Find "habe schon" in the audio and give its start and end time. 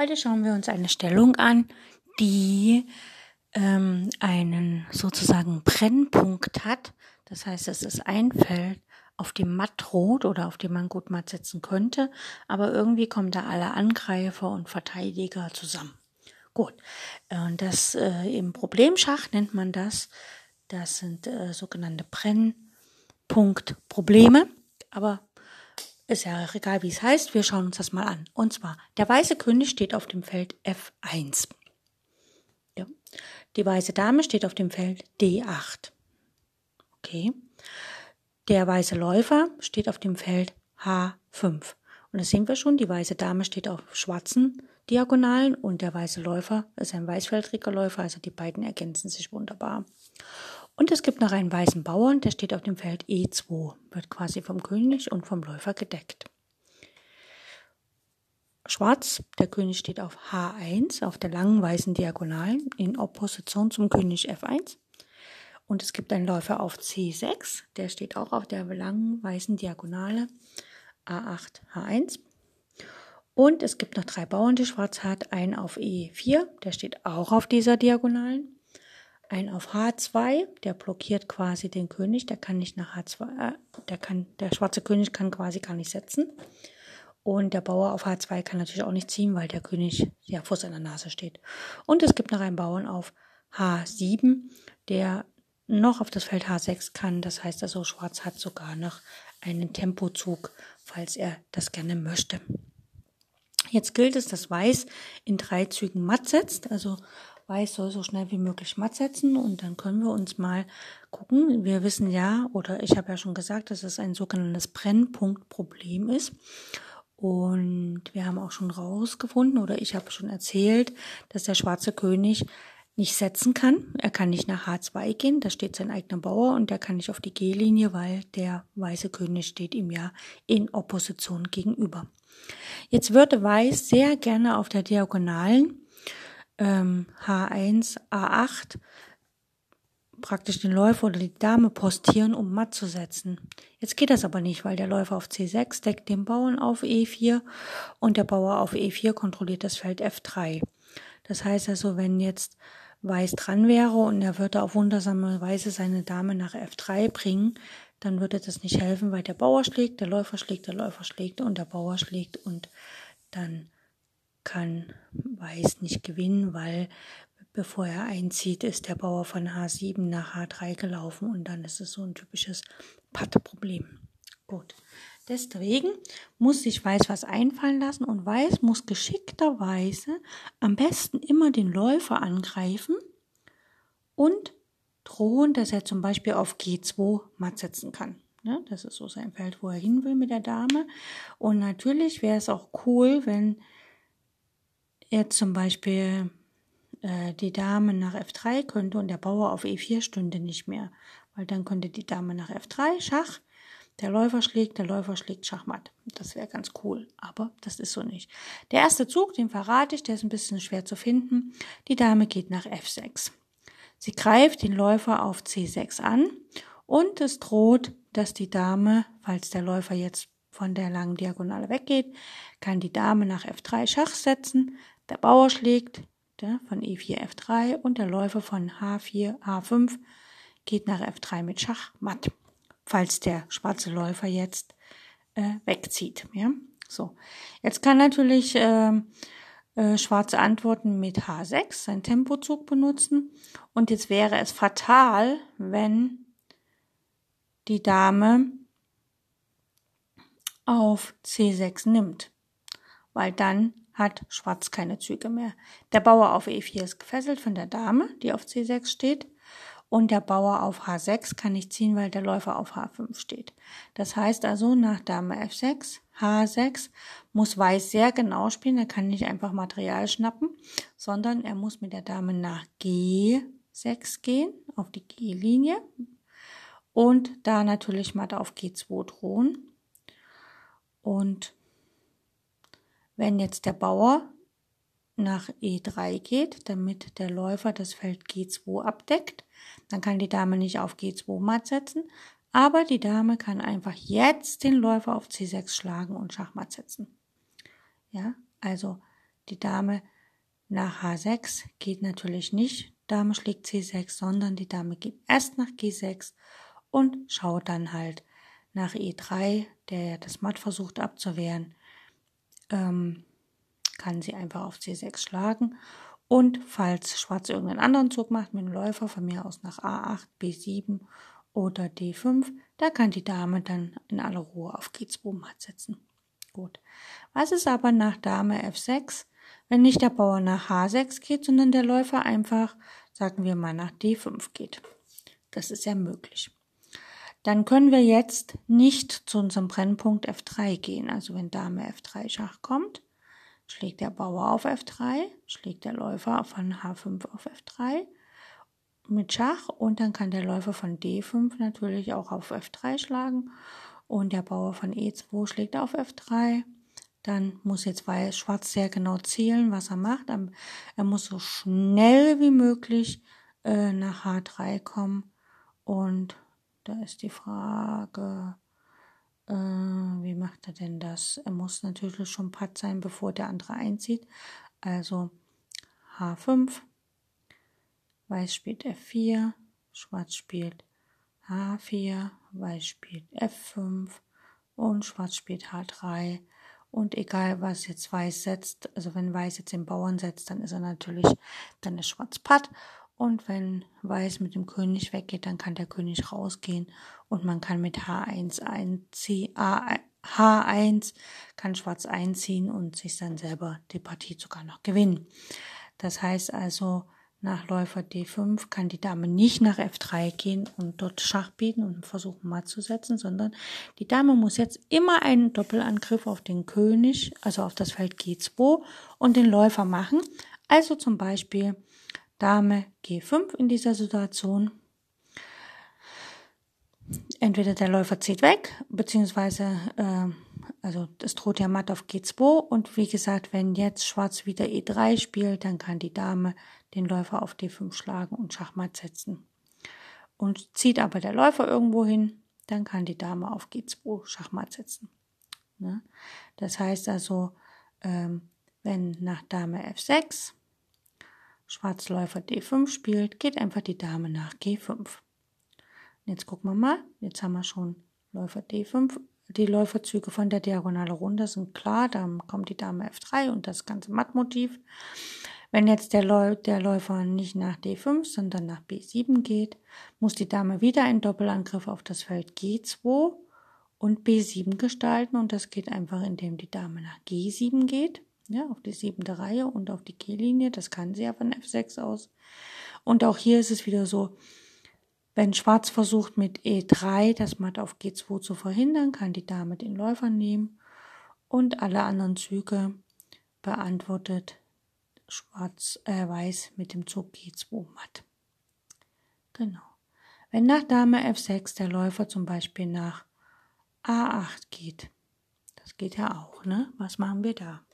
119.96-120.30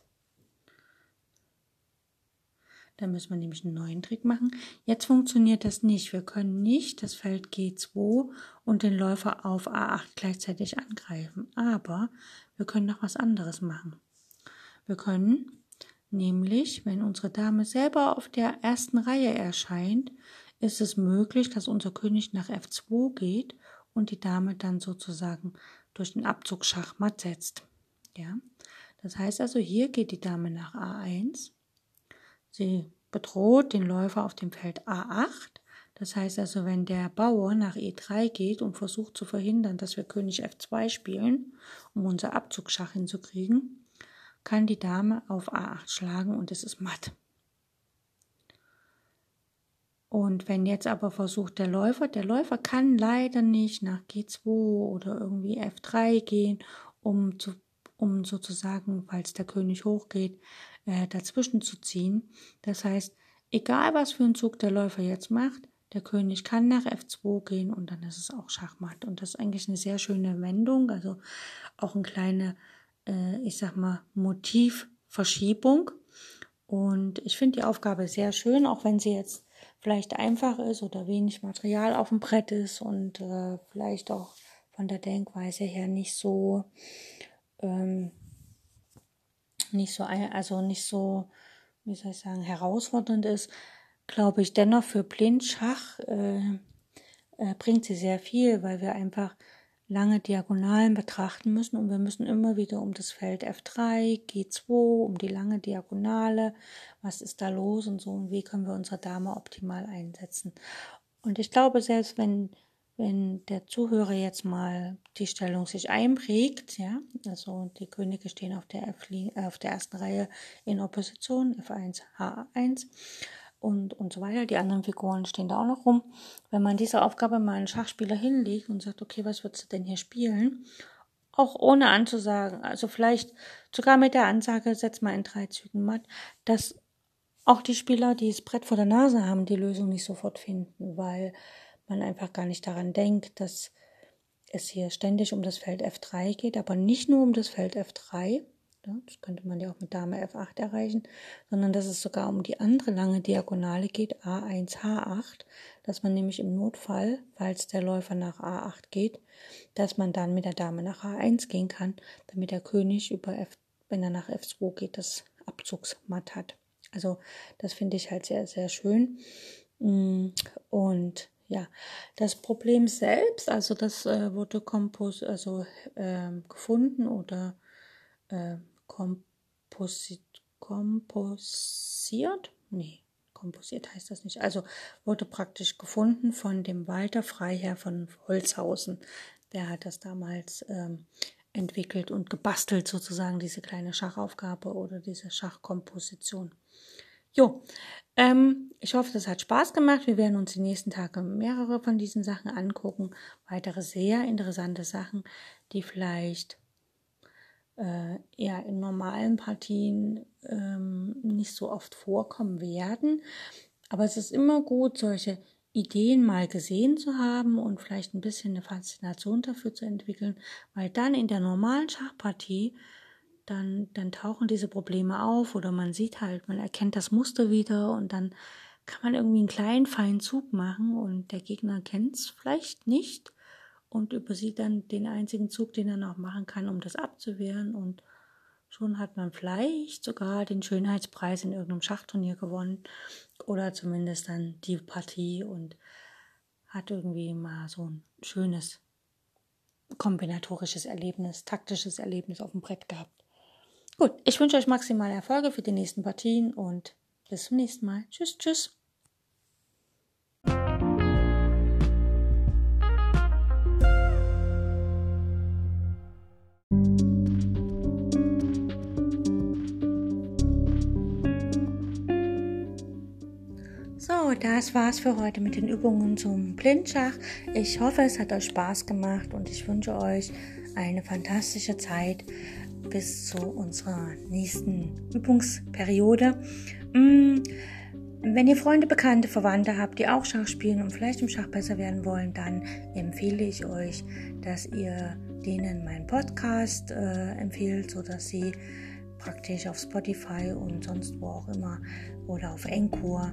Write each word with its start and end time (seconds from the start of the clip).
Da 2.99 3.07
müssen 3.07 3.31
wir 3.31 3.37
nämlich 3.37 3.65
einen 3.65 3.75
neuen 3.75 4.01
Trick 4.01 4.25
machen. 4.25 4.51
Jetzt 4.87 5.05
funktioniert 5.05 5.65
das 5.65 5.83
nicht. 5.83 6.15
Wir 6.15 6.23
können 6.23 6.63
nicht 6.63 7.03
das 7.03 7.15
Feld 7.15 7.49
G2 7.49 8.31
und 8.65 8.83
den 8.83 8.95
Läufer 8.95 9.45
auf 9.45 9.69
A8 9.69 10.07
gleichzeitig 10.15 10.79
angreifen. 10.79 11.49
Aber 11.57 12.09
wir 12.57 12.65
können 12.65 12.87
noch 12.87 13.03
was 13.03 13.17
anderes 13.17 13.61
machen. 13.61 13.97
Wir 14.87 14.97
können 14.97 15.63
nämlich, 16.11 16.87
wenn 16.87 17.03
unsere 17.03 17.29
Dame 17.29 17.67
selber 17.67 18.17
auf 18.17 18.31
der 18.31 18.63
ersten 18.63 18.97
Reihe 18.97 19.35
erscheint, 19.35 20.11
ist 20.59 20.81
es 20.81 20.97
möglich, 20.97 21.51
dass 21.51 21.69
unser 21.69 21.91
König 21.91 22.33
nach 22.33 22.49
F2 22.49 23.15
geht 23.15 23.55
und 23.93 24.11
die 24.11 24.21
Dame 24.21 24.55
dann 24.55 24.81
sozusagen 24.81 25.53
durch 25.93 26.15
den 26.15 26.25
Abzug 26.25 26.65
Schachmatt 26.65 27.21
setzt. 27.21 27.67
Ja, 28.17 28.39
das 29.03 29.19
heißt 29.19 29.43
also, 29.43 29.59
hier 29.59 29.91
geht 29.91 30.13
die 30.13 30.21
Dame 30.21 30.51
nach 30.51 30.75
A1 30.75 31.51
Sie 32.57 32.91
bedroht 33.11 33.75
den 33.75 33.83
Läufer 33.83 34.25
auf 34.25 34.33
dem 34.33 34.51
Feld 34.51 34.89
A8. 34.89 35.61
Das 35.95 36.17
heißt 36.17 36.39
also, 36.39 36.65
wenn 36.65 36.87
der 36.87 37.11
Bauer 37.11 37.55
nach 37.55 37.77
E3 37.77 38.31
geht 38.31 38.63
und 38.63 38.79
versucht 38.79 39.15
zu 39.15 39.27
verhindern, 39.27 39.77
dass 39.77 39.99
wir 39.99 40.05
König 40.05 40.43
F2 40.43 40.89
spielen, 40.89 41.53
um 41.95 42.07
unser 42.07 42.33
Abzugschach 42.33 42.93
hinzukriegen, 42.93 43.87
kann 44.43 44.67
die 44.67 44.79
Dame 44.79 45.23
auf 45.29 45.53
A8 45.53 45.91
schlagen 45.91 46.35
und 46.35 46.51
es 46.51 46.65
ist 46.65 46.81
matt. 46.81 47.13
Und 50.09 50.49
wenn 50.49 50.65
jetzt 50.65 50.87
aber 50.87 51.11
versucht 51.11 51.59
der 51.59 51.67
Läufer, 51.67 52.09
der 52.09 52.25
Läufer 52.25 52.57
kann 52.57 52.97
leider 52.97 53.43
nicht 53.43 53.83
nach 53.83 54.01
G2 54.11 54.47
oder 54.47 55.21
irgendwie 55.21 55.61
F3 55.61 56.25
gehen, 56.25 56.61
um, 57.03 57.39
zu, 57.39 57.53
um 57.99 58.25
sozusagen, 58.25 59.05
falls 59.11 59.35
der 59.35 59.45
König 59.45 59.85
hochgeht, 59.85 60.41
äh, 60.87 61.07
dazwischen 61.09 61.61
zu 61.61 61.81
ziehen. 61.81 62.31
Das 62.63 62.85
heißt, 62.85 63.15
egal 63.51 63.95
was 63.95 64.13
für 64.13 64.25
einen 64.25 64.35
Zug 64.35 64.59
der 64.59 64.71
Läufer 64.71 65.03
jetzt 65.03 65.31
macht, 65.31 65.69
der 65.93 66.01
König 66.01 66.45
kann 66.45 66.69
nach 66.69 66.85
F2 66.85 67.45
gehen 67.45 67.73
und 67.73 67.91
dann 67.91 68.03
ist 68.03 68.19
es 68.19 68.31
auch 68.31 68.51
Schachmatt. 68.51 69.05
Und 69.05 69.23
das 69.23 69.31
ist 69.31 69.37
eigentlich 69.37 69.69
eine 69.69 69.77
sehr 69.77 69.99
schöne 69.99 70.41
Wendung, 70.41 70.91
also 70.91 71.17
auch 71.77 71.95
eine 71.95 72.03
kleine, 72.03 72.57
äh, 73.07 73.39
ich 73.43 73.59
sag 73.59 73.77
mal, 73.77 74.03
Motivverschiebung. 74.15 75.91
Und 76.67 77.21
ich 77.21 77.37
finde 77.37 77.61
die 77.61 77.65
Aufgabe 77.65 78.09
sehr 78.09 78.33
schön, 78.33 78.67
auch 78.67 78.85
wenn 78.85 78.99
sie 78.99 79.15
jetzt 79.15 79.45
vielleicht 79.81 80.17
einfach 80.17 80.59
ist 80.59 80.83
oder 80.83 81.07
wenig 81.07 81.43
Material 81.43 81.95
auf 81.95 82.09
dem 82.09 82.19
Brett 82.19 82.51
ist 82.51 82.81
und 82.81 83.21
äh, 83.21 83.59
vielleicht 83.71 84.11
auch 84.11 84.35
von 84.73 84.89
der 84.89 84.99
Denkweise 84.99 85.65
her 85.65 85.87
nicht 85.87 86.17
so 86.17 86.65
ähm, 87.61 88.11
nicht 89.73 89.95
so 89.95 90.05
also 90.05 90.61
nicht 90.61 90.85
so 90.85 91.31
wie 91.85 91.95
soll 91.95 92.13
ich 92.13 92.19
sagen 92.19 92.43
herausfordernd 92.43 93.25
ist 93.27 93.51
glaube 94.07 94.43
ich 94.43 94.55
dennoch 94.55 94.85
für 94.85 95.05
Blindschach 95.05 95.99
äh, 96.01 96.39
äh, 97.39 97.55
bringt 97.59 97.85
sie 97.85 97.97
sehr 97.97 98.19
viel 98.19 98.63
weil 98.63 98.81
wir 98.81 98.95
einfach 98.95 99.37
lange 99.89 100.21
Diagonalen 100.21 100.95
betrachten 100.95 101.53
müssen 101.53 101.77
und 101.77 101.91
wir 101.91 101.99
müssen 101.99 102.27
immer 102.27 102.57
wieder 102.57 102.81
um 102.83 102.93
das 102.93 103.13
Feld 103.13 103.45
F3, 103.45 104.21
G2, 104.27 104.69
um 104.69 105.17
die 105.17 105.29
lange 105.29 105.61
Diagonale, 105.61 106.55
was 107.03 107.21
ist 107.21 107.41
da 107.41 107.51
los 107.51 107.87
und 107.87 108.01
so 108.01 108.11
und 108.11 108.31
wie 108.31 108.43
können 108.43 108.67
wir 108.67 108.75
unsere 108.75 108.99
Dame 108.99 109.37
optimal 109.37 109.87
einsetzen. 109.87 110.53
Und 111.23 111.39
ich 111.39 111.51
glaube, 111.51 111.83
selbst 111.83 112.19
wenn, 112.19 112.51
wenn 112.97 113.45
der 113.47 113.67
Zuhörer 113.67 114.13
jetzt 114.13 114.45
mal 114.45 114.97
die 115.19 115.27
Stellung 115.27 115.67
sich 115.67 115.91
einprägt, 115.91 116.79
ja, 116.79 116.99
also 117.27 117.71
die 117.79 117.89
Könige 117.89 118.29
stehen 118.29 118.57
auf 118.57 118.67
der, 118.67 118.89
F, 118.89 119.09
auf 119.37 119.59
der 119.59 119.73
ersten 119.73 119.97
Reihe 119.97 120.29
in 120.65 120.81
Opposition, 120.81 121.57
F1, 121.57 122.01
H1, 122.19 122.87
und, 123.59 123.95
und 123.95 124.13
so 124.13 124.21
weiter. 124.21 124.47
Die 124.47 124.57
anderen 124.57 124.85
Figuren 124.85 125.25
stehen 125.27 125.49
da 125.49 125.61
auch 125.61 125.67
noch 125.67 125.87
rum. 125.87 126.03
Wenn 126.51 126.63
man 126.63 126.77
diese 126.77 127.03
Aufgabe 127.03 127.39
mal 127.39 127.55
einen 127.55 127.67
Schachspieler 127.67 128.17
hinlegt 128.17 128.69
und 128.69 128.83
sagt, 128.83 129.03
okay, 129.03 129.25
was 129.25 129.45
würdest 129.45 129.65
du 129.65 129.69
denn 129.69 129.85
hier 129.85 129.97
spielen? 129.97 130.67
Auch 131.33 131.55
ohne 131.57 131.89
anzusagen, 131.89 132.63
also 132.63 132.89
vielleicht 132.89 133.33
sogar 133.75 133.97
mit 133.97 134.15
der 134.15 134.25
Ansage, 134.25 134.75
setz 134.75 135.03
mal 135.03 135.15
in 135.15 135.23
drei 135.23 135.47
Zügen 135.47 135.85
matt, 135.85 136.03
dass 136.45 136.77
auch 137.45 137.63
die 137.63 137.75
Spieler, 137.75 138.15
die 138.15 138.29
das 138.29 138.41
Brett 138.41 138.65
vor 138.65 138.77
der 138.77 138.87
Nase 138.87 139.27
haben, 139.27 139.47
die 139.47 139.57
Lösung 139.57 139.89
nicht 139.89 140.05
sofort 140.05 140.39
finden, 140.39 140.97
weil 140.97 141.33
man 141.89 142.03
einfach 142.03 142.33
gar 142.33 142.47
nicht 142.47 142.67
daran 142.67 142.93
denkt, 142.93 143.41
dass 143.41 143.71
es 144.53 144.69
hier 144.69 144.91
ständig 144.91 145.33
um 145.33 145.43
das 145.43 145.59
Feld 145.59 145.83
F3 145.83 146.37
geht, 146.37 146.57
aber 146.57 146.77
nicht 146.77 147.09
nur 147.09 147.23
um 147.23 147.33
das 147.33 147.49
Feld 147.49 147.77
F3, 147.77 148.43
das 148.83 149.21
könnte 149.21 149.47
man 149.47 149.59
ja 149.59 149.71
auch 149.71 149.81
mit 149.81 149.93
Dame 149.93 150.25
F8 150.25 150.61
erreichen, 150.61 151.03
sondern 151.51 151.73
dass 151.73 151.87
es 151.87 152.01
sogar 152.01 152.29
um 152.29 152.45
die 152.45 152.61
andere 152.61 152.93
lange 152.93 153.21
Diagonale 153.21 153.89
geht, 153.89 154.23
A1, 154.25 154.79
H8, 154.79 155.45
dass 155.83 156.05
man 156.05 156.15
nämlich 156.15 156.39
im 156.39 156.55
Notfall, 156.55 157.19
falls 157.35 157.67
der 157.67 157.83
Läufer 157.83 158.15
nach 158.15 158.39
A8 158.39 158.85
geht, 158.91 159.21
dass 159.75 159.99
man 159.99 160.13
dann 160.13 160.35
mit 160.35 160.45
der 160.45 160.55
Dame 160.55 160.83
nach 160.83 161.03
H1 161.03 161.49
gehen 161.49 161.69
kann, 161.69 161.97
damit 162.29 162.53
der 162.53 162.61
König 162.61 163.11
über 163.11 163.37
F, 163.37 163.59
wenn 163.89 164.05
er 164.05 164.11
nach 164.11 164.29
F2 164.29 164.75
geht, 164.75 164.99
das 164.99 165.25
Abzugsmatt 165.47 166.37
hat. 166.37 166.57
Also 166.93 167.19
das 167.59 167.73
finde 167.73 167.97
ich 167.97 168.11
halt 168.13 168.27
sehr, 168.27 168.47
sehr 168.47 168.69
schön. 168.69 169.19
Mm, 169.81 170.29
und 170.71 171.29
ja, 171.49 171.69
das 172.17 172.35
Problem 172.37 172.89
selbst, 172.89 173.49
also 173.49 173.75
das 173.75 174.05
äh, 174.07 174.33
wurde 174.35 174.61
kompos, 174.61 175.23
also 175.23 175.65
äh, 175.95 176.31
gefunden 176.49 177.07
oder 177.07 177.59
äh, 178.29 178.57
komposit, 178.87 180.23
komposiert? 180.59 182.53
Nee, 182.71 183.01
komposiert 183.33 183.95
heißt 183.95 184.11
das 184.11 184.25
nicht. 184.25 184.41
Also 184.43 184.65
wurde 185.05 185.25
praktisch 185.25 185.79
gefunden 185.79 186.33
von 186.33 186.65
dem 186.65 186.89
Walter 186.89 187.23
Freiherr 187.23 187.77
von 187.77 188.09
Holzhausen. 188.27 188.99
Der 189.53 189.69
hat 189.69 189.85
das 189.85 190.01
damals 190.01 190.65
ähm, 190.69 191.07
entwickelt 191.53 192.11
und 192.11 192.29
gebastelt 192.29 192.89
sozusagen, 192.89 193.39
diese 193.39 193.61
kleine 193.61 193.93
Schachaufgabe 193.93 194.75
oder 194.75 194.99
diese 194.99 195.31
Schachkomposition. 195.31 196.55
Jo, 197.37 197.63
ähm, 198.17 198.71
ich 198.81 198.95
hoffe, 198.95 199.13
das 199.13 199.29
hat 199.29 199.43
Spaß 199.43 199.75
gemacht. 199.75 200.07
Wir 200.07 200.17
werden 200.17 200.37
uns 200.37 200.55
die 200.55 200.61
nächsten 200.61 200.91
Tage 200.91 201.21
mehrere 201.21 201.83
von 201.83 201.99
diesen 201.99 202.25
Sachen 202.25 202.51
angucken. 202.51 203.11
Weitere 203.47 203.83
sehr 203.83 204.25
interessante 204.25 204.85
Sachen, 204.85 205.23
die 205.73 205.83
vielleicht 205.83 206.57
äh, 207.77 208.17
ja 208.39 208.59
in 208.61 208.81
normalen 208.81 209.37
Partien 209.37 210.25
ähm, 210.45 211.17
nicht 211.23 211.55
so 211.55 211.71
oft 211.71 211.95
vorkommen 211.95 212.63
werden. 212.63 213.21
Aber 213.91 214.05
es 214.05 214.17
ist 214.17 214.33
immer 214.33 214.63
gut, 214.63 214.97
solche 214.97 215.39
Ideen 215.75 216.25
mal 216.25 216.49
gesehen 216.49 216.97
zu 216.97 217.19
haben 217.19 217.59
und 217.59 217.83
vielleicht 217.83 218.15
ein 218.15 218.23
bisschen 218.23 218.53
eine 218.53 218.63
Faszination 218.63 219.43
dafür 219.43 219.75
zu 219.75 219.85
entwickeln, 219.85 220.41
weil 220.73 220.89
dann 220.89 221.13
in 221.13 221.29
der 221.29 221.41
normalen 221.41 221.91
Schachpartie 221.91 222.75
dann, 223.47 223.89
dann 223.95 224.13
tauchen 224.13 224.49
diese 224.49 224.69
Probleme 224.69 225.23
auf 225.23 225.55
oder 225.55 225.73
man 225.73 225.93
sieht 225.93 226.21
halt, 226.21 226.49
man 226.49 226.59
erkennt 226.59 226.97
das 226.97 227.11
Muster 227.11 227.51
wieder 227.51 227.93
und 227.93 228.13
dann 228.13 228.35
kann 228.87 229.01
man 229.03 229.15
irgendwie 229.15 229.39
einen 229.39 229.49
kleinen 229.49 229.87
feinen 229.87 230.21
Zug 230.21 230.53
machen 230.53 230.97
und 230.97 231.33
der 231.33 231.41
Gegner 231.41 231.81
kennt 231.81 232.17
es 232.17 232.29
vielleicht 232.29 232.87
nicht 232.87 233.33
und 233.89 234.13
übersieht 234.13 234.59
dann 234.59 234.87
den 234.89 235.07
einzigen 235.07 235.51
Zug, 235.51 235.73
den 235.73 235.89
er 235.89 235.97
noch 235.97 236.17
machen 236.17 236.47
kann, 236.47 236.69
um 236.69 236.81
das 236.81 236.97
abzuwehren. 236.97 237.75
Und 237.75 238.03
schon 238.69 238.99
hat 238.99 239.17
man 239.17 239.33
vielleicht 239.33 240.05
sogar 240.05 240.45
den 240.45 240.63
Schönheitspreis 240.63 241.45
in 241.45 241.53
irgendeinem 241.53 241.83
Schachturnier 241.83 242.37
gewonnen 242.37 242.85
oder 243.47 243.73
zumindest 243.73 244.29
dann 244.29 244.61
die 244.63 244.79
Partie 244.79 245.43
und 245.43 245.77
hat 246.69 246.91
irgendwie 246.91 247.33
mal 247.35 247.69
so 247.69 247.89
ein 247.89 248.05
schönes 248.23 248.81
kombinatorisches 249.99 250.85
Erlebnis, 250.85 251.45
taktisches 251.45 251.99
Erlebnis 251.99 252.41
auf 252.41 252.51
dem 252.51 252.61
Brett 252.61 252.89
gehabt. 252.89 253.16
Gut, 253.99 254.13
ich 254.25 254.39
wünsche 254.39 254.59
euch 254.59 254.67
maximale 254.67 255.15
Erfolge 255.15 255.51
für 255.51 255.63
die 255.63 255.73
nächsten 255.73 256.03
Partien 256.03 256.53
und 256.53 256.95
bis 257.31 257.45
zum 257.45 257.57
nächsten 257.57 257.87
Mal. 257.87 258.05
Tschüss, 258.11 258.37
tschüss. 258.37 258.77
So, 273.97 274.35
das 274.39 274.75
war's 274.75 275.01
für 275.01 275.17
heute 275.17 275.41
mit 275.41 275.57
den 275.57 275.69
Übungen 275.69 276.19
zum 276.19 276.55
Blindschach. 276.55 277.15
Ich 277.55 277.81
hoffe, 277.81 278.03
es 278.03 278.19
hat 278.19 278.31
euch 278.31 278.45
Spaß 278.45 278.85
gemacht 278.85 279.33
und 279.33 279.49
ich 279.49 279.67
wünsche 279.67 279.97
euch 279.97 280.33
eine 280.75 281.03
fantastische 281.03 281.79
Zeit 281.79 282.25
bis 282.87 283.27
zu 283.27 283.39
unserer 283.39 284.09
nächsten 284.29 285.09
Übungsperiode. 285.15 286.39
Mm, 286.93 287.43
wenn 288.23 288.47
ihr 288.47 288.57
Freunde, 288.57 288.87
Bekannte, 288.87 289.29
Verwandte 289.29 289.79
habt, 289.79 289.99
die 289.99 290.09
auch 290.09 290.25
Schach 290.25 290.49
spielen 290.49 290.83
und 290.83 290.93
vielleicht 290.93 291.21
im 291.21 291.29
Schach 291.29 291.47
besser 291.49 291.79
werden 291.79 292.05
wollen, 292.05 292.35
dann 292.35 292.63
empfehle 292.95 293.45
ich 293.45 293.65
euch, 293.65 294.05
dass 294.41 294.67
ihr 294.67 295.17
denen 295.45 295.85
meinen 295.85 296.07
Podcast 296.07 296.91
äh, 296.91 297.33
empfehlt, 297.33 297.91
sodass 297.91 298.29
sie 298.29 298.53
praktisch 299.19 299.67
auf 299.67 299.79
Spotify 299.79 300.53
und 300.53 300.85
sonst 300.85 301.21
wo 301.21 301.27
auch 301.27 301.49
immer 301.49 301.81
oder 302.27 302.53
auf 302.53 302.65
Encore 302.65 303.33